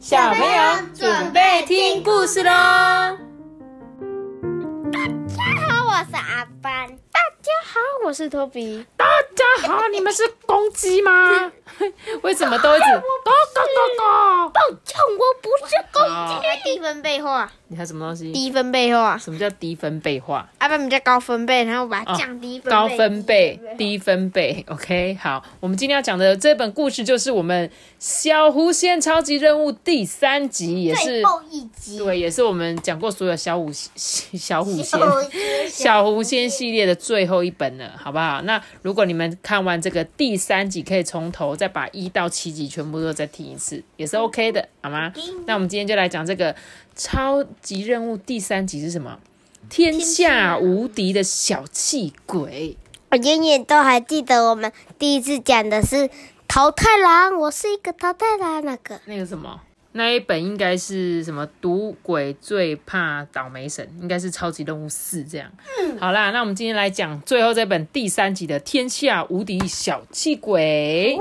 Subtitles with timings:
[0.00, 0.62] 小朋友
[0.94, 2.50] 准备听故事喽！
[4.90, 6.88] 大家好，我是阿班。
[7.12, 8.86] 大家好，我是托比。
[8.96, 9.04] 大
[9.36, 11.52] 家好，你们是公鸡吗？
[12.24, 13.02] 为什么都一直咕
[13.60, 14.50] 咕咕咕？
[14.50, 16.40] 抱歉，我不是公鸡。
[16.62, 18.32] 低分贝化，你还什么东西？
[18.32, 20.48] 低分贝化，什么叫低分贝化？
[20.58, 22.70] 阿班比较高分贝，然后把它降低分。
[22.70, 24.64] 高分贝、低分贝。
[24.68, 27.68] OK，好，我们今天要讲的这本故事就是我们
[27.98, 31.98] 《小狐仙超级任务》第三集，也是最后一集。
[31.98, 35.00] 对，也是我们讲过所有小狐小狐仙小
[35.68, 38.42] 小狐仙系列的最后一本了，好不好？
[38.42, 45.12] 那如果你们看完这个第三集，可以从头再把一到七集全部都再听一次，也是 OK 的，好吗？
[45.46, 46.54] 那我们今天就来讲这个
[46.94, 49.18] 超级任务第三集是什么？
[49.68, 52.76] 天下无敌的小气鬼。
[53.10, 56.08] 我永远都还记得我们第一次讲的是
[56.46, 59.00] 淘太郎，我是一个淘太郎那个。
[59.06, 59.60] 那个什么，
[59.92, 61.46] 那一本应该是什么？
[61.60, 65.50] 赌鬼最怕倒霉神，应该是超级任务四这样。
[65.80, 71.18] 嗯好啦，那我们今天来讲最后这本第三集的天下无敌小气鬼，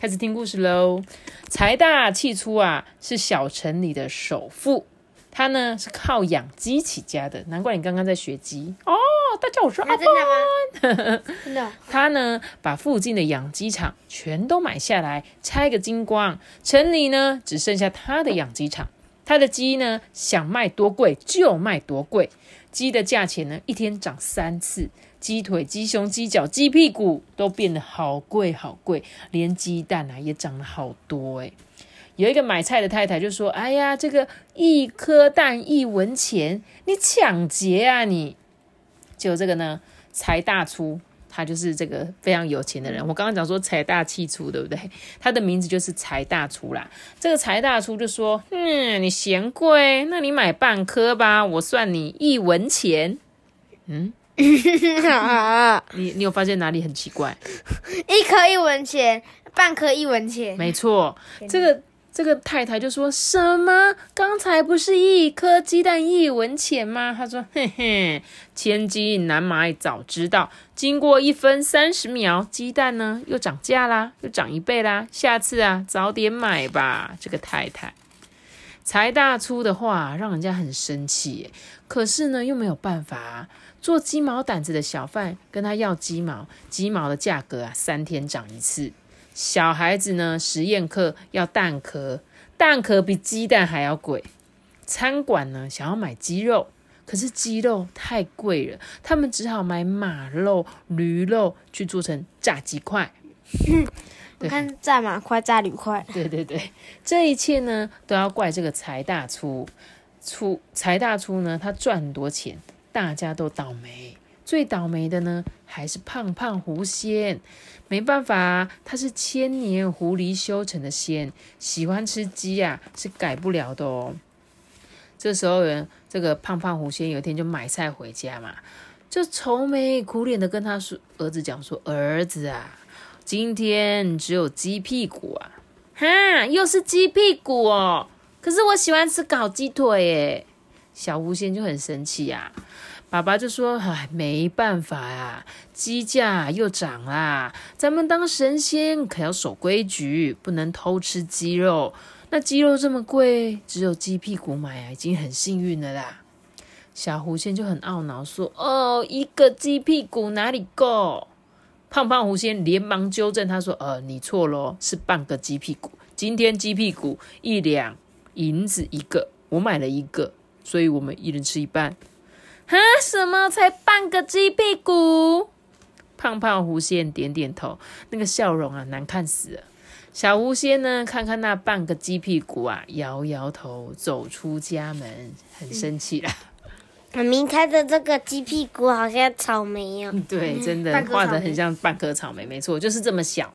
[0.00, 1.02] 开始听故事喽。
[1.50, 4.86] 财大气粗啊，是小城里的首富。
[5.30, 8.94] 他呢是靠养鸡起家的，难怪你刚刚在学鸡哦。
[9.42, 11.22] 大家，我说阿真的吗？
[11.44, 11.70] 真的。
[11.86, 16.38] 他呢，把附近的养鸡场全都买下来，拆个精光。
[16.64, 18.88] 城里呢，只剩下他的养鸡场。
[19.26, 22.30] 他的鸡呢，想卖多贵就卖多贵。
[22.72, 24.88] 鸡的价钱呢，一天涨三次。
[25.20, 31.52] 鸡腿、鸡胸、鸡脚、鸡屁股都变得好贵好贵，连鸡蛋啊也涨了好多诶
[32.16, 38.36] 有一个买菜的太太就说：“哎呀，这个一颗蛋一文钱，你抢劫啊你！”
[39.16, 39.80] 就这个呢，
[40.12, 43.00] 财大粗，他就是这个非常有钱的人。
[43.06, 44.78] 我刚刚讲说财大气粗，对不对？
[45.18, 46.90] 他的名字就是财大粗啦。
[47.18, 53.16] 这个财大粗就说：“嗯，你嫌贵，那你买半颗吧，我算你一文钱。”
[53.86, 54.12] 嗯，
[55.94, 57.36] 你你有发现哪里很奇怪？
[58.08, 59.22] 一颗一文钱，
[59.54, 60.56] 半颗一文钱。
[60.56, 61.16] 没错，
[61.48, 63.94] 这个这个太太就说什么？
[64.14, 67.14] 刚才不是一颗鸡蛋一文钱吗？
[67.16, 68.22] 他说：“嘿嘿，
[68.54, 70.50] 千金难买早知道。
[70.74, 75.06] 经过一分三十秒，鸡蛋呢又涨价啦，又涨一倍啦。
[75.12, 77.94] 下次啊，早点买吧。”这个太太
[78.90, 81.52] 财大粗的话，让人家很生气。
[81.86, 83.48] 可是呢，又没有办法。
[83.80, 88.90] 做鸡毛掸子的小贩跟他要鸡毛，鸡毛的价格啊，三天涨一次。
[89.32, 92.20] 小孩子呢，实验课要蛋壳，
[92.56, 94.24] 蛋壳比鸡蛋还要贵。
[94.84, 96.66] 餐馆呢，想要买鸡肉，
[97.06, 103.12] 可是鸡肉太贵了，他们只好买马肉、驴肉去做成炸鸡块。
[104.40, 106.04] 我看炸马快、炸铝块。
[106.12, 106.72] 对对对，
[107.04, 109.68] 这一切呢，都要怪这个财大粗。
[110.20, 112.58] 粗财大粗呢，他赚很多钱，
[112.92, 114.16] 大家都倒霉。
[114.44, 117.40] 最倒霉的呢，还是胖胖狐仙。
[117.88, 124.14] 没办法啊，他是千年狐狸修成的仙，喜欢吃鸡呀、是改不了的哦。
[125.18, 128.54] 这时候人，这个胖胖狐仙有一天就买菜回家嘛，
[129.10, 132.78] 就愁眉苦脸的跟他说儿子讲说：“儿子啊，
[133.30, 135.52] 今天只有鸡屁股啊，
[135.94, 138.08] 哈，又是鸡屁股哦。
[138.40, 140.46] 可是我喜欢吃烤鸡腿耶。”
[140.92, 142.50] 小狐仙就很生气呀、
[143.08, 151.94] 爸爸就说：“哎，没办法呀、鸡价又涨啦，咱们当神仙可要守规矩，不能偷吃鸡肉。
[152.30, 156.22] 那鸡肉这么贵，只有鸡屁股买啊，已经很幸运了啦。”
[156.92, 161.28] 小狐仙就很懊恼说：“哦，一个鸡屁股哪里够？”
[161.90, 165.90] 胖胖狐仙连忙纠正他说：“呃，你错咯，是半个鸡屁股。
[166.14, 167.96] 今天鸡屁股一两
[168.34, 171.96] 银子一个，我买了一个，所以我们一人吃一半。”
[172.68, 172.76] 哈？
[173.02, 173.50] 什么？
[173.50, 175.50] 才半个鸡屁股？
[176.16, 177.80] 胖胖狐仙点点头，
[178.10, 179.62] 那个笑容啊，难看死了。
[180.12, 186.32] 小狐仙呢，看看那半个鸡屁股啊，摇摇头，走出家门，很生气啦。
[187.12, 190.14] 妈咪开的这个鸡屁股好像草莓哦。
[190.28, 193.52] 对，真的画的很像半颗草莓，没错，就是这么小。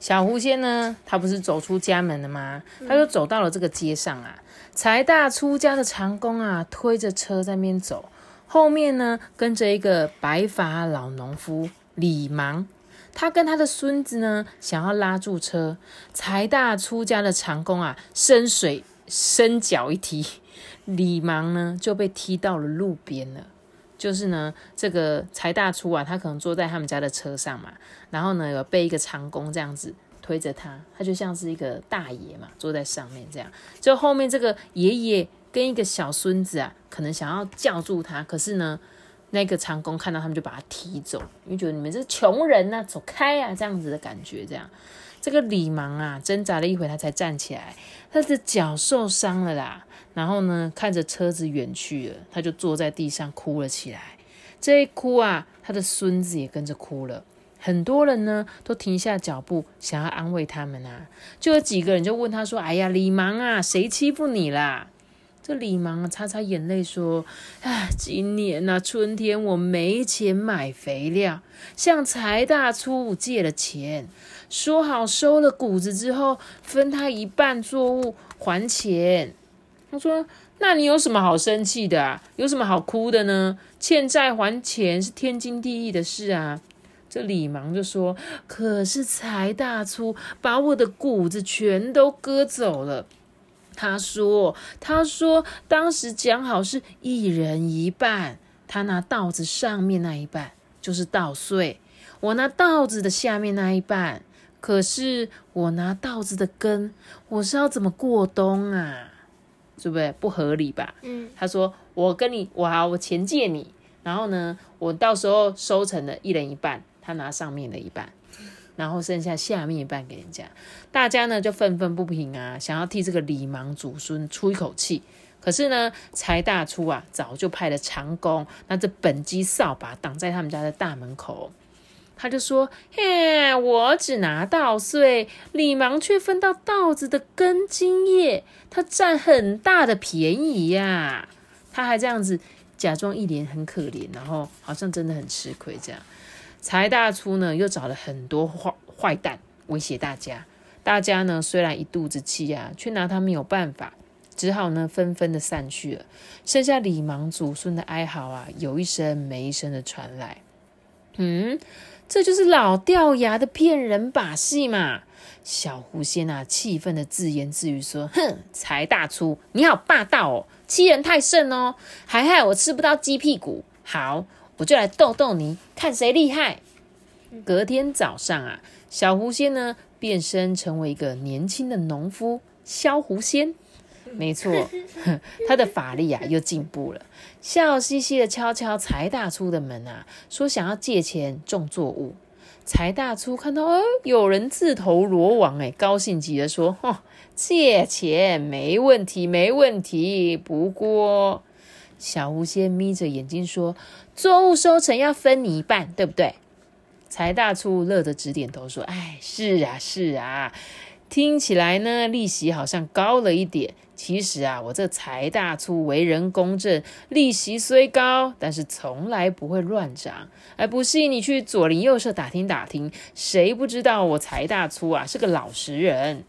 [0.00, 2.62] 小狐仙呢，他不是走出家门了吗？
[2.86, 4.36] 他就走到了这个街上啊。
[4.74, 8.10] 财大出家的长工啊，推着车在那边走，
[8.46, 12.66] 后面呢跟着一个白发老农夫李芒。
[13.14, 15.78] 他跟他的孙子呢，想要拉住车，
[16.12, 20.26] 财大出家的长工啊，伸水伸脚一踢，
[20.86, 23.46] 李芒呢就被踢到了路边了。
[23.98, 27.72] 就是呢，这个财大厨啊，他可能坐在他们家的车上嘛，
[28.10, 33.50] 然后呢有被一个长工这样子推着他，他就像是一个大爷嘛，坐在上面这样。
[33.80, 38.78] 就后面这个爷爷跟一个小孙子啊，可能想要叫住他，可是呢，
[39.36, 44.46] 那个长工看到他们就把他踢走，因为觉得你们是穷人呐、走开啊，这样子的感觉。
[44.46, 44.68] 这样，
[45.20, 47.76] 这个李芒啊，挣扎了一会，他才站起来，
[48.10, 49.84] 他的脚受伤了啦。
[50.14, 54.00] 然后呢，看着车子远去了，他就坐在地上哭了起来。
[54.58, 57.22] 这一哭啊，他的孙子也跟着哭了。
[57.58, 61.08] 很多人呢都停下脚步，想要安慰他们啊。
[61.38, 64.88] 就有几个人就问他说：“哎呀，李芒啊，谁欺负你啦？”
[65.46, 67.24] 这李芒，擦擦眼泪说
[67.62, 71.40] ：“哎，今年呐、春天我没钱买肥料，
[71.76, 74.08] 向财大粗借了钱，
[74.50, 79.34] 说好收了谷子之后分他一半作物还钱。”
[79.88, 80.26] 他说
[80.58, 82.20] ：“那你有什么好生气的啊？
[82.34, 83.56] 有什么好哭的呢？
[83.78, 86.60] 欠债还钱是天经地义的事啊。”
[87.08, 88.16] 这李芒就说
[88.48, 93.06] ：“可是财大粗把我的谷子全都割走了。”
[93.76, 101.78] 他说：“他说当时讲好是一人一半，他拿稻子上面那一半就是稻穗，
[102.20, 104.22] 我拿稻子的下面那一半。
[104.58, 106.92] 可是我拿稻子的根，
[107.28, 109.12] 我是要怎么过冬啊？
[109.80, 110.10] 对不对？
[110.18, 110.94] 不合理吧？
[111.02, 118.10] 嗯，他说：“我跟你，我好，我钱借你，然后呢，我到时候收成了一人一半，他拿上面的一半，
[118.76, 120.44] 然后剩下下面一半给人家。
[120.92, 125.02] 大家呢就愤愤不平啊，想要替这个李芒祖孙出一口气。
[125.40, 131.52] 可是呢，财大粗啊，早就派了长工，拿着本机扫把挡在他们家的大门口。
[132.16, 141.28] 他就说：“嘿，我只拿稻穗，李芒却分到稻子的根茎叶，他占很大的便宜呀、
[141.72, 142.40] 他还这样子
[142.78, 146.00] 假装一脸很可怜，然后好像真的很吃亏这样。
[146.66, 150.44] 财大粗呢，又找了很多坏坏蛋威胁大家。
[150.82, 153.92] 大家呢虽然一肚子气啊，却拿他没有办法，
[154.34, 156.04] 只好呢纷纷的散去了。
[156.44, 160.38] 剩下李芒祖孙的哀嚎啊，有一声没一声的传来。
[161.18, 161.56] 嗯，
[162.08, 165.02] 这就是老掉牙的骗人把戏嘛！
[165.44, 171.76] 小狐仙啊，气愤的自言自语说：“哼，财大粗，你好霸道哦，欺人太甚哦，
[172.06, 173.62] 还害我吃不到鸡屁股。
[173.84, 174.26] 好，
[174.58, 176.60] 我就来逗逗你，看谁厉害。”
[177.44, 183.54] 隔天早上啊，小狐仙呢变身成为一个年轻的农夫萧狐仙。
[184.12, 184.70] 没错，
[185.48, 187.00] 他的法力啊又进步了，
[187.40, 192.14] 笑嘻嘻的敲敲财大粗的门啊，说想要借钱种作物。
[192.64, 196.98] 财大粗看到哦，有人自投罗网，哎，高兴极了，说：“哦，
[197.34, 200.36] 借钱没问题，没问题。
[200.36, 201.44] 不过，
[201.98, 203.76] 小狐仙眯着眼睛说，
[204.14, 206.34] 作物收成要分你一半，对不对？”
[207.08, 210.52] 财大粗乐得直点头说：“哎，是啊，是啊。”
[211.08, 213.74] 听起来呢，利息好像高了一点。
[213.94, 220.28] 其实啊，我这财大粗为人公正，利息虽高，但是从来不会乱涨。
[220.56, 226.24] 哎，不信你去左邻右舍打听打听，谁不知道我财大粗啊是个老实人？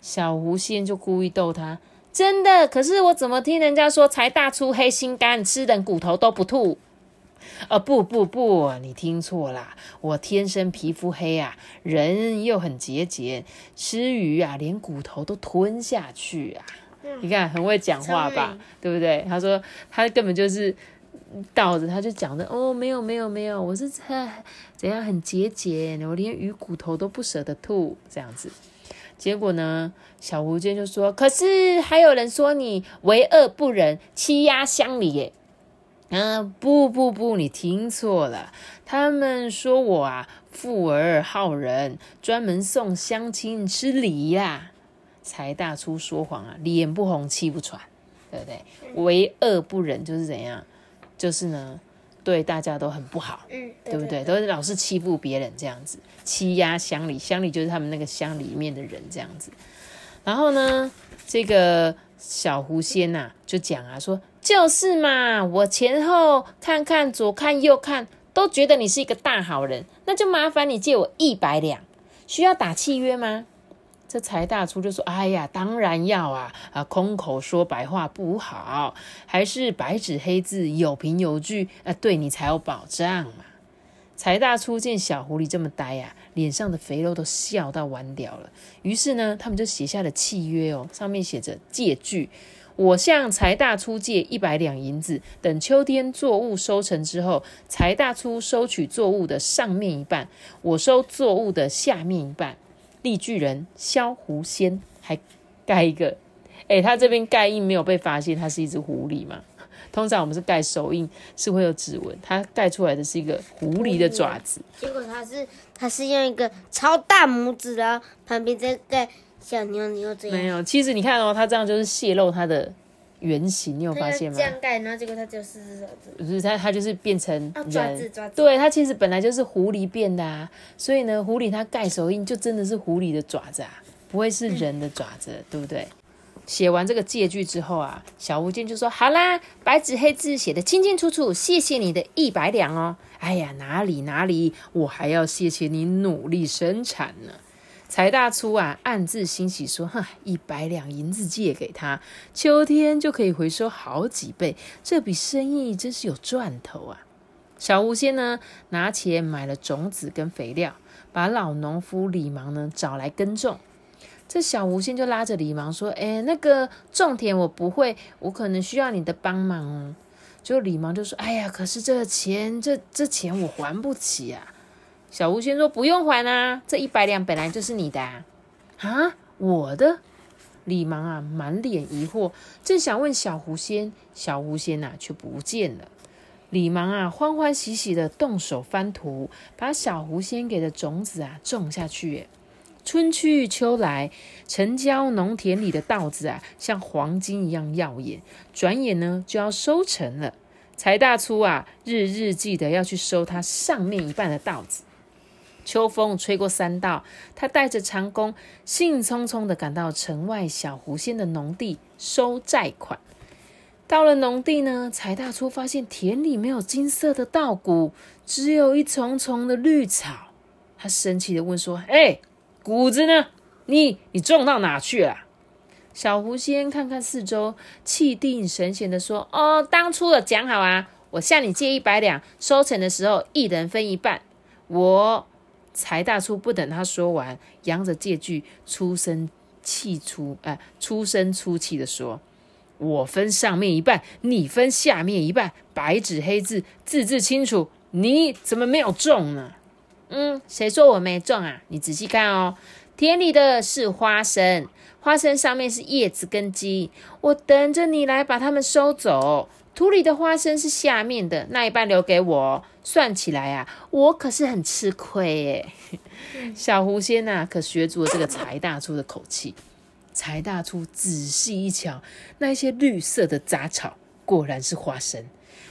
[0.00, 1.78] 小狐仙就故意逗他，
[2.14, 2.66] 真的。
[2.66, 6.78] 可是我怎么听人家说财大粗黑心肝，吃人骨头都不吐？
[7.68, 9.76] 啊，不不不，你听错啦！
[10.00, 13.44] 我天生皮肤黑啊，人又很节俭，
[13.76, 16.64] 吃鱼啊，连骨头都吞下去啊！
[17.20, 18.56] 你看，很会讲话吧？
[18.80, 19.24] 对不对？
[19.28, 20.74] 他说他根本就是
[21.52, 24.02] 倒着，他就讲的哦，没有没有没有，我是怎
[24.76, 28.50] 怎样很节俭，我连鱼骨头都不舍得吐，这样子。
[29.16, 35.32] 结果呢，小狐仙就说：“可是还有人说你为恶不仁，欺压乡里耶。”
[36.10, 38.52] 啊，不不不，你听错了。
[38.84, 44.72] 他们说我啊，富而好仁，专门送乡亲吃梨呀、
[45.22, 47.80] 财大粗说谎啊，脸不红气不喘，
[48.30, 49.02] 对不对？
[49.02, 50.64] 为恶不仁就是怎样？
[51.16, 51.80] 就是呢，
[52.24, 54.24] 对大家都很不好，嗯，对不对？
[54.24, 59.50] 都是老是欺负别人这样子，欺压乡里，乡里就是他们那个乡里面的人这样子。
[60.24, 60.90] 然后呢，
[61.26, 71.80] 这个小狐仙呐、就讲啊，说就是嘛，我前后看看，左看右看，都觉得你是一个大好人，那就麻烦你借我一百两，
[72.26, 73.44] 需要打契约吗？
[74.14, 76.54] 这财大粗就说：“哎呀，当然要啊！
[76.72, 78.94] 啊，空口说白话不好，
[79.26, 83.44] 还是白纸黑字、有凭有据，啊，对你才有保障嘛。”
[84.14, 88.50] 财大粗见小狐狸这么呆呀、脸上的肥肉都笑到弯掉了。
[88.82, 92.30] 于是呢，他们就写下了契约哦，上面写着借据：
[92.76, 100.28] 我向财大粗借一百两银子，等秋天作物收成之后，财大粗收取作物的上面一半，
[100.62, 102.56] 我收作物的下面一半。
[103.04, 105.16] 绿巨人萧狐仙还
[105.64, 106.16] 盖一个，
[106.66, 109.40] 哎，他这边盖印没有被发现，它是一只狐狸嘛？
[109.92, 114.60] 通常我们是盖手印是会有指纹，它盖出来的是一个狐狸的爪子。
[114.80, 119.08] 结果他是他是用一个超大拇指，然后旁边再盖
[119.40, 120.36] 小妞妞这样。
[120.36, 122.72] 没有，其实你看哦，它这样就是泄露它的
[123.24, 124.42] 原型，你有发现吗这？
[124.42, 126.10] 样盖，然后结果他只有四只手指。
[126.22, 127.52] 不是它，它就是变成。
[127.70, 128.36] 爪子爪子。
[128.36, 135.88] 对，它其实本来就是狐狸变的啊，所以呢，狐狸它盖手印就真的是狐狸的爪子啊，不会是人的爪子，对不对？
[136.46, 147.32] 写完这个借据之后啊，小巫见就说：“好啦，白纸黑字写的清清楚楚，谢谢你的一百两哦。”哎呀，哪里哪里，我还要谢谢你努力生产呢。
[147.94, 152.00] 财大粗啊，暗自欣喜说：“哈，一百两银子借给他，
[152.34, 157.02] 秋天就可以回收好几倍，这笔生意真是有赚头啊！”
[157.56, 160.74] 小狐仙呢，拿钱买了种子跟肥料，
[161.12, 163.60] 把老农夫李芒呢找来耕种。
[164.26, 169.94] 这小狐仙就拉着李芒说：“哎，那个种田我不会，我可能需要你的帮忙哦。”
[170.42, 174.48] 就李芒就说：“哎呀，可是这钱，这这钱我还不起啊。”
[175.14, 180.00] 小狐仙说：“不用还啊，这一百两本来就是你的啊，我的。”
[180.66, 182.32] 李芒啊，满脸疑惑，
[182.64, 185.86] 正想问小狐仙，小狐仙呐、却不见了。
[186.50, 192.26] 李芒啊，欢欢喜喜的动手翻土，把小狐仙给的种子啊种下去。
[192.84, 194.10] 春去秋来，
[194.48, 198.20] 城郊农田里的稻子啊，像黄金一样耀眼。
[198.52, 200.34] 转眼呢，就要收成了。
[200.76, 204.82] 财大粗啊，日日记得要去收他上面一半的稻子。
[205.64, 207.02] 秋风吹过山道，
[207.34, 212.98] 他带着长工，兴冲冲的赶到城外小狐仙的农地收债款。
[213.86, 217.92] 到了农地呢，财大粗发现田里没有金色的稻谷，
[218.24, 220.28] 只有一丛丛的绿草。
[220.78, 222.20] 他生气的问说：“哎、
[222.62, 223.26] 谷子呢？
[223.66, 225.18] 你你种到哪去了？”
[225.92, 227.54] 小狐仙看看四周，
[227.84, 234.22] 气定神闲的说：“哦，当初有讲好啊，我向你借一百两，收成的时候一人分一半。
[234.66, 235.26] 我
[235.74, 239.28] 财大粗不等他说完，扬着借据，出声
[239.62, 242.20] 气出，哎、出声出气的说
[242.78, 247.68] ：“我分上面一半，你分下面一半，白纸黑字，字字清楚。
[247.90, 249.52] 你怎么没有中呢？”
[250.10, 251.62] 嗯，谁说我没中啊？
[251.68, 252.56] 你仔细看哦，
[252.96, 254.68] 田里的是花生，
[255.00, 259.48] 花生上面是叶子跟茎，我等着你来把它们收走。
[259.74, 262.64] 土里的花生是下面的，那一半留给我。
[262.84, 265.72] 算起来啊，我可是很吃亏耶。
[266.54, 269.54] 小狐仙呐、可学足了这个财大叔的口气。
[270.12, 272.00] 财大叔仔细一瞧，
[272.38, 275.26] 那些绿色的杂草果然是花生。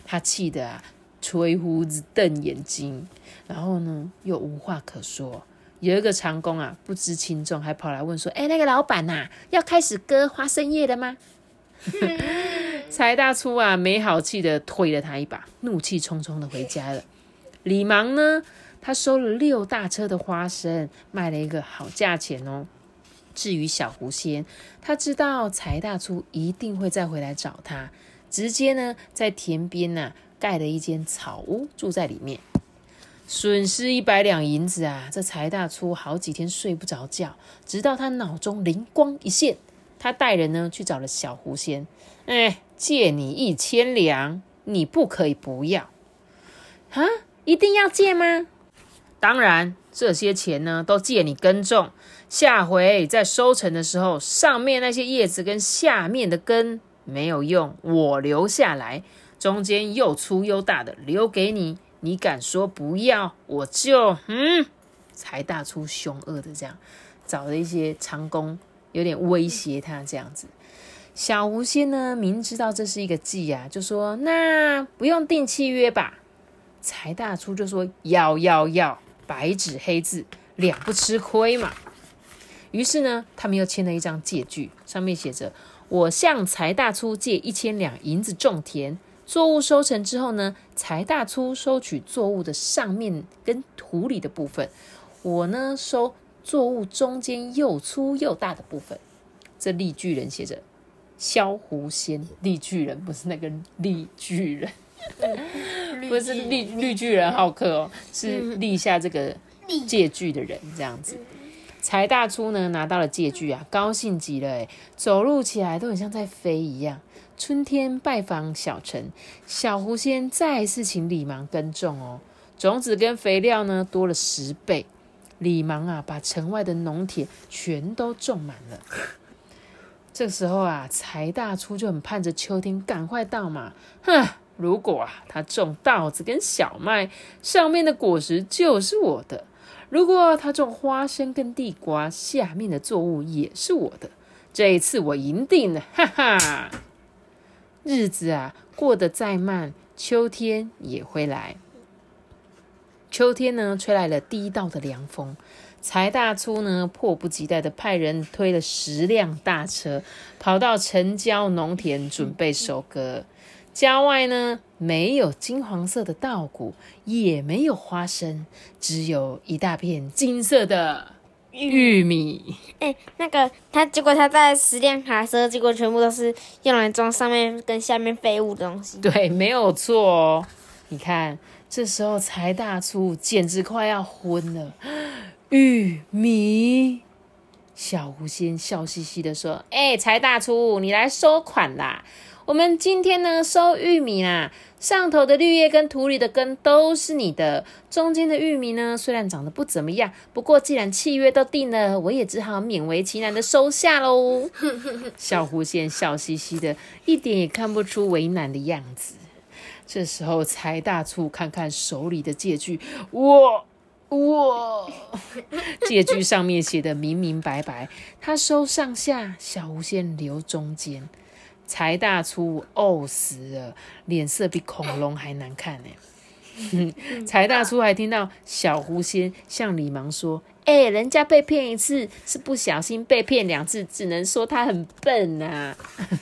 [0.05, 0.83] 他气得啊，
[1.21, 3.07] 吹胡子瞪眼睛，
[3.47, 5.43] 然后呢又无话可说。
[5.83, 11.17] 有一个长工啊，不知轻重，还跑来问说：“哎，那个老板呐、要开始割花生叶了吗？”
[12.89, 17.03] 财大粗啊，没好气的推了他一把，怒气冲冲的回家了。
[17.63, 18.41] 李芒呢，
[18.81, 22.65] 他收了六大车的花生，卖了一个好价钱哦。
[23.35, 24.45] 至于小狐仙，
[24.81, 27.91] 他知道财大粗一定会再回来找他，
[28.29, 32.39] 直接呢在田边呐、盖了一间草屋，住在里面。
[33.25, 35.07] 损失一百两银子啊！
[35.11, 39.57] 这财大粗好几天睡不着觉，直到他脑中灵光一现，
[39.97, 41.87] 他带人呢去找了小狐仙，
[42.25, 45.89] 哎，借你一千两，你不可以不要
[46.91, 47.03] 啊？
[47.45, 48.45] 一定要借吗？
[49.19, 51.91] 当然，这些钱呢都借你耕种，
[52.27, 59.01] 下回在收成的时候，上面那些叶子跟下面的根没有用，我留下来，
[59.39, 61.77] 中间又粗又大的留给你。
[62.05, 64.65] 你敢说不要，我就嗯，
[65.13, 66.77] 财大粗凶恶的这样
[67.25, 68.59] 找了一些长工，
[68.91, 70.47] 有点威胁他这样子。
[71.15, 76.19] 小狐仙呢，明知道这是一个计啊，就说那不用订契约吧。
[76.81, 80.25] 财大粗就说要要要，白纸黑字，
[80.57, 81.71] 两不吃亏嘛。
[82.71, 85.53] 于是呢，他们又签了一张借据，上面写着
[85.87, 94.69] ：“我向财大粗借一千两银子种田，作物收成之后呢，财大粗收取作物的上面跟土里的部分，
[95.21, 96.13] 我呢收
[96.43, 98.99] 作物中间又粗又大的部分。”
[99.57, 100.61] 这绿巨人写着
[101.17, 104.69] “萧狐仙”，绿巨人不是那个绿巨人。
[106.07, 109.35] 不是绿绿巨人好客哦，是立下这个
[109.85, 111.17] 借据的人这样子。
[111.81, 117.01] 财大粗呢拿到了借据啊，高兴极了哎，走路起来都很像在飞一样。
[117.35, 119.11] 春天拜访小陈，
[119.45, 122.19] 小狐仙再次请李芒耕种哦，
[122.57, 124.85] 种子跟肥料呢多了十倍。
[125.39, 128.79] 李芒啊，把城外的农田全都种满了。
[130.13, 133.73] 这时候啊，财大粗就很盼着秋天赶快到嘛。
[134.03, 134.25] 哼，
[134.55, 137.09] 如果啊，他种稻子跟小麦，
[137.41, 139.43] 上面的果实就是我的；
[139.89, 144.11] 如果他种花生跟地瓜，下面的作物也是我的。
[144.53, 146.69] 这一次我赢定了，哈哈！
[147.83, 151.57] 日子啊，过得再慢，秋天也会来。
[153.11, 155.35] 秋天呢，吹来了第一道的凉风。
[155.81, 160.01] 财大粗呢，迫不及待的派人推了十辆大车，
[160.39, 163.25] 跑到城郊农田准备收割。
[163.73, 166.73] 郊外呢，没有金黄色的稻谷，
[167.03, 168.45] 也没有花生，
[168.79, 171.07] 只有一大片金色的
[171.53, 172.55] 玉米。
[172.79, 176.33] 哎，那个他结果他在十辆卡车，结果全部都是
[176.63, 178.97] 用来装上面跟下面废物的东西。
[178.99, 180.45] 对，没有错哦。
[180.89, 184.73] 你看，这时候财大粗简直快要昏了。
[185.49, 187.01] 玉米，
[187.75, 192.03] 小狐仙笑嘻嘻的说：“哎，财大粗，你来收款啦！
[192.45, 204.49] 我们今天呢收玉米啦，上头的绿叶跟土里的根都是你的，中间的玉米呢虽然长得不怎么样，不过既然契约都定了，我也只好勉为其难的收下喽。
[205.15, 209.15] ”小狐仙笑嘻嘻的，一点也看不出为难的样子。
[209.87, 212.79] 这时候，财大粗看看手里的借据，
[213.11, 213.63] 哇。
[214.09, 214.85] 哇！
[215.87, 217.89] 借据上面写的明明白白，
[218.21, 221.09] 他收上下，小狐仙留中间。
[221.73, 223.75] 财大粗呕死了，
[224.05, 226.93] 脸色比恐龙还难看呢。
[227.25, 235.75] 财大粗还听到小狐仙向李芒说：“哎，人家被骗一次是不小心，被骗两次只能说他很笨啊。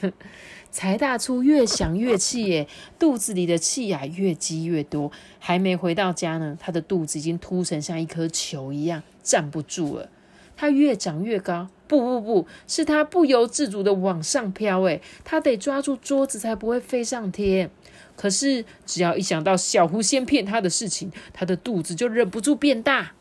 [0.72, 2.68] ”财大粗越想越气，耶，
[2.98, 5.12] 肚子里的气呀越积越多。
[5.38, 10.10] 还没回到家呢，他的肚子已经凸成像一颗球一样，站不住了。
[10.62, 17.72] 他越长越高，不不不是他不由自主的往上飘，哎，他得抓住桌子才不会飞上天。
[18.16, 23.14] 可是只要一想到小狐仙骗他的事情，他的肚子就忍不住变大。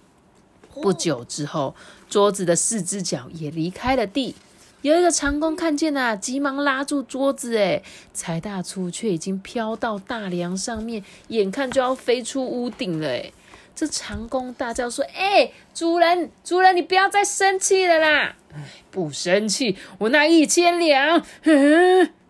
[0.83, 1.74] 不久之后，
[2.11, 4.35] 桌子的四只脚也离开了地。
[4.83, 7.57] 有一个长工看见了，急忙拉住桌子。
[7.57, 13.09] 哎，财大粗却已经飘到大梁上面，眼看就要飞出屋顶了。
[13.09, 13.33] 哎，
[13.74, 18.37] 这长工大叫说：“哎，主人，主人，你不要再生气了啦！”，
[18.90, 21.24] 不生气，我那一千两。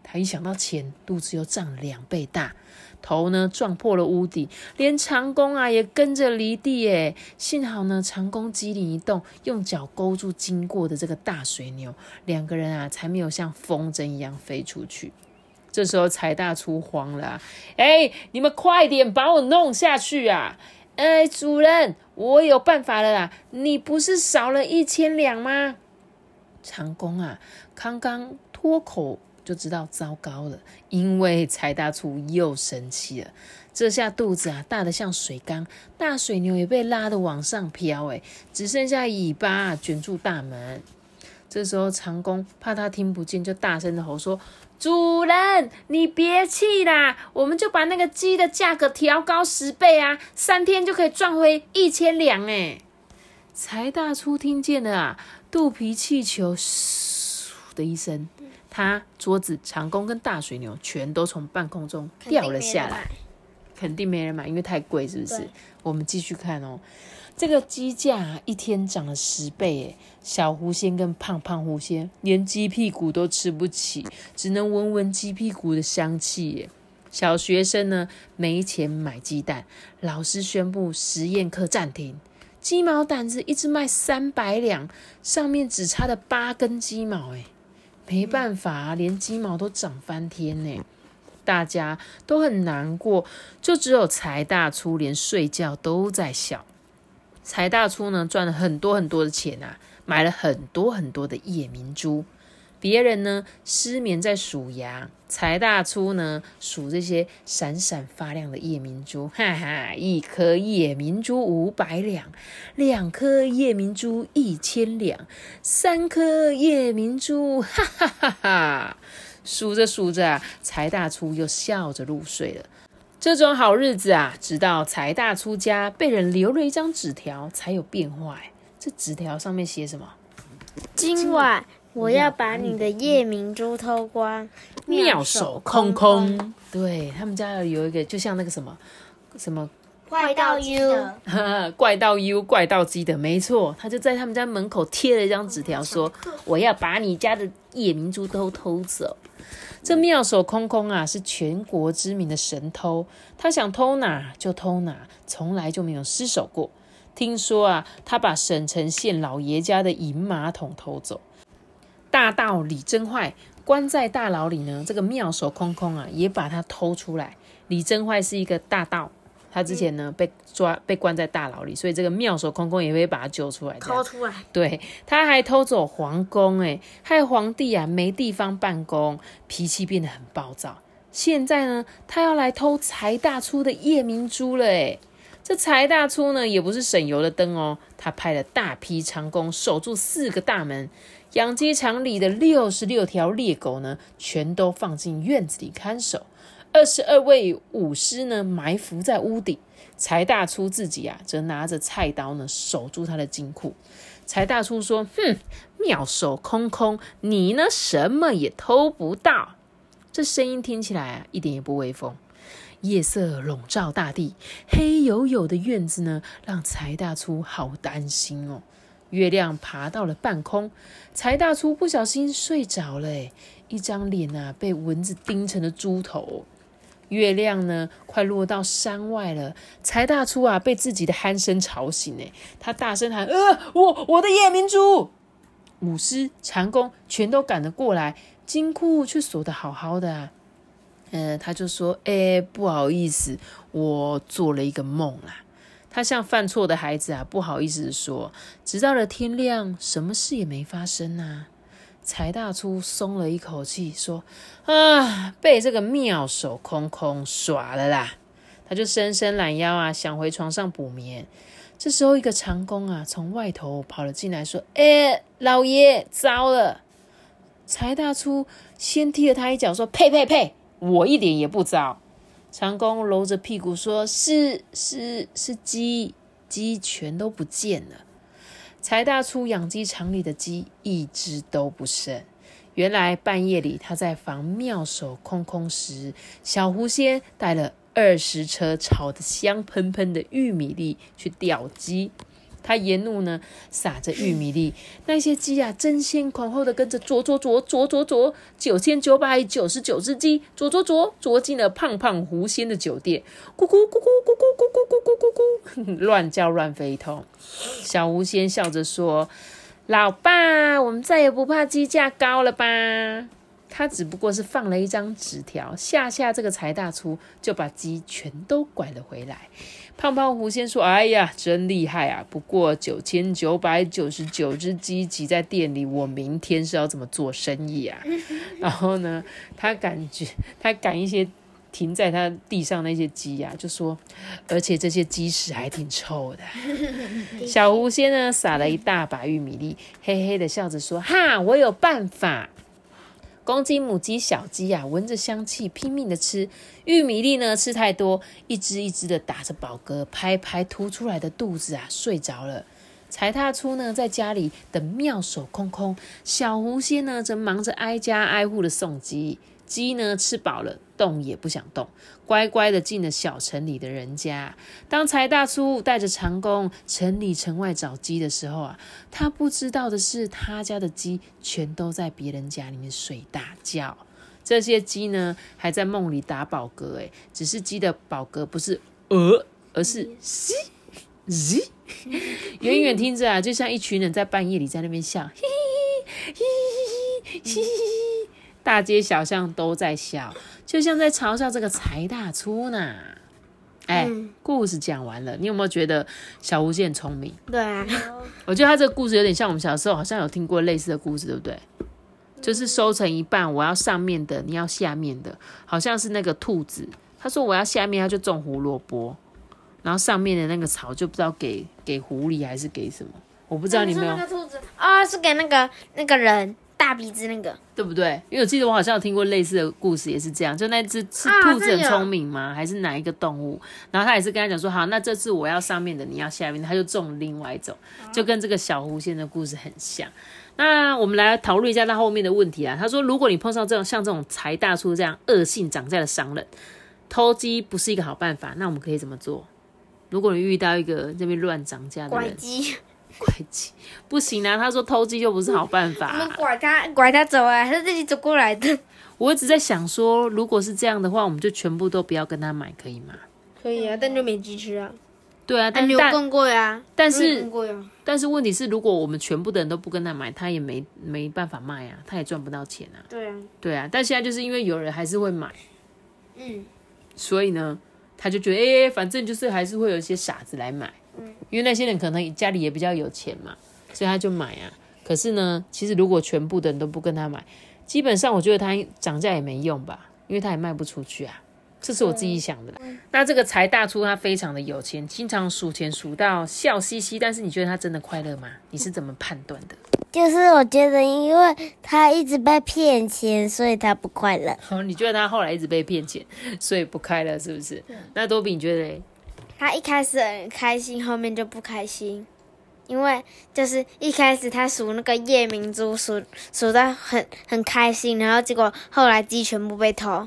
[0.03, 2.55] 他一想到钱，肚子又胀两倍大。
[3.03, 7.17] 头呢撞破了屋顶，连长工啊也跟着离地诶。
[7.39, 11.95] 幸好呢，长工机灵一动，用脚勾住经过的这个大水牛，
[12.27, 15.13] 两个人啊才没有像风筝一样飞出去。
[15.73, 17.41] 这时候财大粗慌了，
[17.77, 20.59] 哎，你们快点把我弄下去啊！
[20.97, 23.33] 哎，主人，我有办法了啦！
[23.51, 25.77] 你不是少了一千两吗？
[26.63, 27.41] 长工啊，
[27.75, 29.19] 刚刚脱口。
[29.43, 33.31] 就知道糟糕了，因为财大厨又生气了。
[33.73, 35.67] 这下肚子啊大的像水缸，
[35.99, 38.23] 大水牛也被拉的往上飘，哎，
[38.53, 40.81] 只剩下尾巴卷住大门。
[41.49, 44.39] 这时候长工怕他听不见，就大声的吼说
[44.81, 52.79] ：“主人，你别气啦，我们就把那个鸡的价格调高十倍啊，三天就可以赚回一千两。”哎，
[53.53, 58.27] 财大粗听见了啊，肚皮气球嗖的一声。
[58.71, 63.07] 他桌子、长工跟大水牛全都从半空中掉了下来，
[63.77, 65.47] 肯定没人买，因为太贵，是不是？
[65.83, 66.81] 我们继续看哦，
[67.41, 76.69] 这个鸡价一天涨了十倍，诶小狐仙跟胖胖狐仙连鸡屁股都吃不起，只能闻闻鸡屁股的香气，耶。
[77.11, 79.65] 小学生呢没钱买鸡蛋，
[80.01, 82.21] 老师宣布实验课暂停。
[82.61, 84.87] 鸡毛掸子一直卖三百两，
[85.23, 87.47] 上面只差了八根鸡毛，诶
[88.07, 90.85] 没办法，连鸡毛都涨翻天呢，
[91.47, 93.25] 大家都很难过，
[93.63, 96.67] 就只有财大粗连睡觉都在笑。
[97.51, 102.25] 财大粗呢赚了很多很多的钱啊，买了很多很多的夜明珠。
[102.79, 112.31] 别人呢失眠在数羊，财大粗呢数这些闪闪发亮的夜明珠，哈哈，一颗夜明珠五百两，
[112.77, 115.27] 两颗夜明珠一千两，
[115.61, 118.97] 三颗夜明珠，哈哈哈哈！
[119.43, 122.65] 数着数着啊，财大粗又笑着入睡了。
[123.21, 128.41] 这种好日子啊，直到财大出家被人留了一张纸条，才有变化。
[128.79, 130.09] 这纸条上面写什么？
[130.95, 131.63] 今晚。
[131.93, 134.49] 我要把你的夜明珠偷光，
[134.87, 136.55] 妙手空空。
[136.71, 138.79] 对他们家有一个，就像那个什么
[139.37, 139.69] 什么
[140.09, 141.11] 怪盗 U，
[141.77, 146.11] 怪盗 U，怪盗鸡的，没错，他就在他们家门口贴了一张纸条，说
[146.45, 149.17] 我要把你家的夜明珠都偷走。
[149.83, 153.07] 这妙手空空啊，是全国知名的神偷，
[153.39, 156.71] 他想偷哪就偷哪，从来就没有失手过。
[157.15, 161.21] 听说啊，他把省城县老爷家的银马桶偷走。
[162.11, 167.37] 大盗李真坏关在大牢里呢，这个妙手空空啊，也把他偷出来。
[167.69, 169.11] 李真坏是一个大盗。
[169.53, 173.79] 他之前呢被抓被关在大牢里，所以这个妙手空空也会把他救出来。
[173.79, 180.79] 偷出来，对，他还偷走皇宫，哎，害皇帝啊没地方办公，脾气变得很暴躁。
[181.13, 184.99] 现在呢，他要来偷财大粗的夜明珠了，哎，
[185.43, 190.89] 这财大粗呢也不是省油的灯哦，他派了大批长工守住四个大门，
[191.33, 196.25] 养鸡场里的六十六条猎狗呢，全都放进院子里看守。
[196.73, 199.59] 二十二位武师呢，埋伏在屋顶。
[199.97, 203.75] 财大粗自己啊，则拿着菜刀呢，守住他的金库。
[204.25, 205.37] 财大粗说：“哼，
[205.79, 209.57] 妙手空空，你呢，什么也偷不到。”
[210.13, 212.17] 这声音听起来啊，一点也不威风。
[212.83, 214.35] 夜色笼罩大地，
[214.69, 218.63] 黑黝黝的院子呢，让财大粗好担心哦。
[219.11, 220.71] 月亮爬到了半空，
[221.13, 223.09] 财大粗不小心睡着了，
[223.69, 226.47] 一张脸啊，被蚊子叮成了猪头。
[227.11, 229.55] 月亮呢，快落到山外了。
[229.85, 235.11] 财大粗啊，被自己的鼾声吵醒哎，他大声喊：“呃，我我的夜明珠！”
[235.81, 240.33] 舞狮、长工全都赶了过来，金库却锁得好好的啊。
[241.11, 243.39] 嗯，他就说：“哎，不好意思，
[243.73, 245.43] 我做了一个梦啦。”
[245.91, 248.31] 他像犯错的孩子啊，不好意思的说
[248.65, 251.49] ：“直到了天亮，什么事也没发生啊。”
[252.11, 254.25] 柴大粗松了一口气，说
[254.67, 258.15] ：“啊，被这个妙手空空耍了啦！”
[258.69, 261.25] 他就伸伸懒腰啊，想回床上补眠。
[261.79, 266.81] 这时候，一个长工啊，从外头跑了进来，说：“哎，老爷，糟了！”
[267.69, 268.45] 柴大粗
[268.77, 272.01] 先踢了他一脚，说：“呸呸呸，我一点也不糟。”
[272.51, 276.17] 长工揉着屁股说：“是是是，鸡
[276.49, 277.99] 鸡全都不见了。”
[278.83, 282.23] 财大粗养鸡场里的鸡一只都不剩。
[282.75, 292.11] 原来半夜里他在防妙手空空时，小狐仙带了二十车炒得香喷喷的玉米粒去吊鸡。
[292.63, 294.73] 他沿路呢撒着玉米粒，
[295.07, 303.23] 那些鸡啊争先恐后的跟着啄啄啄啄啄啄，九千九百九十九只鸡啄啄啄啄进了胖胖狐仙的酒店，
[303.57, 307.25] 咕咕咕咕咕咕咕咕咕咕咕咕，乱叫乱飞通。
[307.83, 309.29] 小狐仙笑着说
[309.89, 312.65] ：“老爸，我们再也不怕鸡价高了吧？”
[313.71, 319.49] 他只不过是放了一张纸条吓吓这个财大厨，就把鸡全都拐了回来。
[319.97, 322.25] 胖胖狐仙说：“哎呀，真厉害啊！
[322.29, 328.03] 不过九千九百九十九只鸡挤在店里，我明天是要怎么做生意啊？”
[328.59, 329.23] 然后呢，
[329.57, 330.27] 他感觉
[330.59, 331.29] 他赶一些
[331.71, 333.97] 停在他地上那些鸡呀，就说
[334.49, 336.43] ：“而且这些鸡屎还挺臭的。
[337.47, 342.49] ”小狐仙呢，撒了一大把玉米粒，嘿嘿的笑着说：“哈，我有办法。”
[343.43, 346.49] 公鸡、母鸡、小鸡呀，闻着香气拼命的吃
[346.85, 352.65] 玉米粒呢，吃太多，一只一只的打着饱嗝，拍拍凸出来的肚子啊，睡着了。
[353.09, 359.39] 财大粗呢，在家里等妙手空空，小狐仙呢，正忙着挨家挨户的送鸡。
[359.71, 361.89] 鸡呢吃饱了，动也不想动，
[362.27, 364.57] 乖乖的进了小城里的人家。
[364.89, 368.81] 当财大粗带着长工城里城外找鸡的时候啊，
[369.13, 373.97] 他不知道的是，他家的鸡全都在别人家里面睡大觉。
[374.43, 378.81] 这些鸡呢，还在梦里打饱嗝，哎，只是鸡的饱嗝不是
[379.11, 380.53] 鹅，而是嘻
[381.29, 381.71] 嘻，
[382.59, 385.43] 远远听着啊，就像一群人在半夜里在那边笑，嘻
[386.35, 386.43] 嘻
[387.45, 388.00] 嘻嘻嘻嘻。
[388.71, 390.33] 大街小巷都在笑，
[390.65, 392.95] 就像在嘲笑这个财大粗呢。
[393.87, 394.09] 哎，
[394.45, 396.07] 故事讲完了，你有没有觉得
[396.41, 397.35] 小吴健聪明？
[397.51, 397.85] 对啊，
[398.47, 401.59] 我觉得他这个故事有点像我们小时候好像有听过类似的故事，对不对？
[402.41, 409.17] 就是收成一半，我要上面的，你要下面的，好像是那个兔子，他说我要下面，他就种胡萝卜，
[409.83, 413.11] 然后上面的那个草就不知道给给狐狸还是给什么，
[413.49, 414.17] 我不知道你没有。
[414.17, 416.55] 那个兔子啊，是给那个那个人。
[416.81, 418.19] 大鼻子那个对不对？
[418.31, 420.57] 因为我记得我好像有听过类似的故事，也是这样。
[420.57, 422.55] 就那只是兔子很聪明吗？
[422.55, 423.61] 还是哪一个动物？
[423.91, 427.77] 然后他也是跟他讲说：“好，那这次我要上面的，你要下面。”他就种另外一种，
[428.11, 430.09] 就跟这个小狐仙的故事很像。
[430.57, 432.75] 那我们来讨论一下他后面的问题啊。
[432.81, 436.47] 他说：“如果你碰上这种像这种财大粗这样恶性涨价的商人，
[437.11, 438.55] 偷鸡不是一个好办法。
[438.57, 439.47] 那我们可以怎么做？”
[440.09, 442.35] 如果你遇到一个这边乱涨价的人，
[443.21, 443.71] 拐鸡，
[444.09, 444.57] 不行啊！
[444.57, 448.79] 他说偷鸡就不是好办法、我们拐他，拐他走啊，他是自己走过来的。
[449.19, 453.15] 我一直在想说，如果是这样的话，我们就全部都不要跟他买，可以吗？
[453.63, 454.91] 可以啊，但就没鸡吃啊，
[455.47, 457.91] 对啊，但牛更贵啊，但是更贵啊。
[458.03, 463.05] 但是问题是，如果我们全部的人都不跟他买，他也没没办法卖啊，他也赚不到钱啊。
[463.09, 465.53] 对啊，对啊，但现在就是因为有人还是会买，
[466.37, 466.65] 嗯，
[467.15, 467.79] 所以呢，
[468.17, 471.10] 他就觉得，哎、反正就是还是会有一些傻子来买，嗯，
[471.51, 473.57] 因为那些人可能家里也比较有钱嘛，
[473.93, 474.73] 所以他就买啊。
[475.05, 477.45] 可是呢，其实如果全部的人都不跟他买，
[477.87, 481.43] 基本上我觉得他涨价也没用吧，因为他也卖不出去啊。
[481.81, 482.79] 这是我自己想的啦。
[483.11, 488.49] 那这个财大叔他非常的有钱，经常数钱数到笑嘻嘻，但是你觉得他真的快乐吗？
[488.71, 489.75] 你是怎么判断的？
[490.13, 494.55] 就是我觉得，因为他一直被骗钱，所以他不快乐。
[494.69, 496.23] 哦，你觉得他后来一直被骗钱，
[496.61, 497.83] 所以不快乐是不是？
[498.13, 499.03] 那多比你觉得嘞？
[499.61, 502.27] 他一开始很开心，后面就不开心，
[502.87, 510.27] 因为就是一开始他数那个夜明珠，数数到很很开心，然后结果后来鸡全部被偷，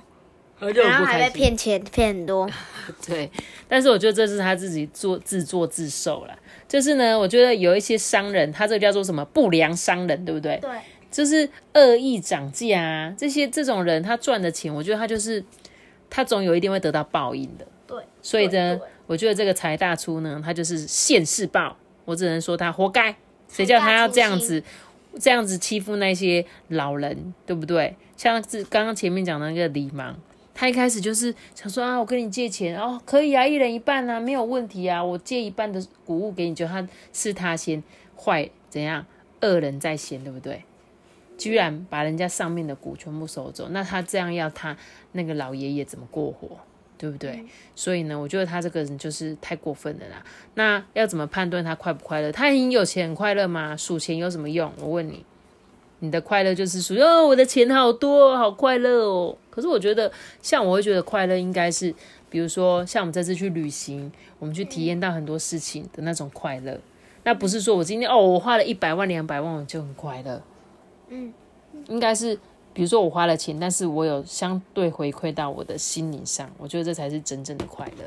[0.60, 2.48] 然后还被骗钱，骗很多。
[3.08, 3.32] 对，
[3.68, 6.38] 但是我觉得这是他自己做自作自受了。
[6.68, 10.60] 就是呢，我觉得有一些商人，他这个叫做什么不良商人，对不对？
[10.62, 10.70] 对，
[11.10, 15.44] 就是恶意涨价啊，这些这种人他赚的钱，我觉得他就是
[16.08, 17.66] 他总有一天会得到报应的。
[17.88, 23.16] 对，所以呢我觉得这个财大出呢，他就是现世报，我只能说他活该。
[23.50, 24.64] 谁叫他要这样子
[25.20, 27.96] 这样子欺负那些老人，对不对？
[28.18, 30.18] 像是刚刚前面讲的那个李芒，
[30.56, 37.84] 他一开始就是想说啊，我跟你借钱哦，可以啊，一人一半啊，没有问题啊，我借一半的谷物给你，就他是他先
[38.18, 39.06] 坏怎样，
[39.42, 40.64] 恶人在先，对不对？
[41.38, 44.76] 居然把人家上面的股全部收走，那他这样要他
[45.12, 46.58] 那个老爷爷怎么过活，
[47.04, 47.44] 对不对？
[47.76, 50.24] 所以呢，我觉得他这个人就是太过分了啦。
[50.54, 52.32] 那要怎么判断他快不快乐？
[52.32, 53.76] 他很有钱很快乐吗？
[53.76, 54.72] 数钱有什么用？
[54.80, 55.26] 我问你，
[56.00, 59.38] 你的快乐就是属于哦，我的钱好多，好快乐哦。
[59.50, 60.10] 可是我觉得，
[60.42, 61.94] 像我会觉得快乐应该是，
[62.30, 66.80] 比如说像我们这次去旅行，我们去体验到很多事情的那种快乐。
[67.26, 70.42] 那不是说我今天哦，我花了一百万、两百万，我就很快乐。
[71.10, 71.34] 嗯，
[71.90, 72.40] 应该是
[72.74, 78.06] 比如说我花了钱，但是我有相对回馈到我的心灵上，我觉得这才是真正的快乐。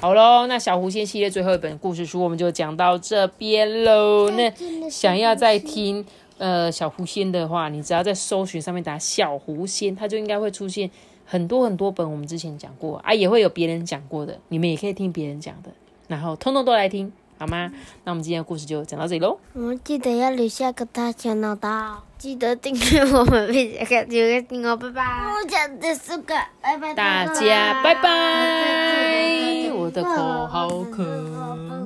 [0.00, 4.28] 好喽，那小狐仙系列最后一本故事书我们就讲到这边喽。
[4.30, 4.52] 那
[4.90, 6.04] 想要再听
[6.36, 10.90] 呃小狐仙的话，你只要在搜寻上面打小狐仙，它就应该会出现
[11.24, 15.70] 很多很多本我们之前讲过啊，也会有别人讲过的，你们也可以听别人讲的，
[16.08, 17.12] 然后通通都来听。
[17.44, 17.70] 好吗？
[18.04, 19.38] 那我们今天的故事就讲到这里喽。
[19.52, 21.68] 我们记得要留下个大小脑袋。
[22.16, 25.02] 记得订阅我们，并且看订阅订哦，拜拜。
[25.02, 31.04] 我讲的是个，拜拜，大家拜拜，我的口好渴。
[31.04, 31.84] 渴。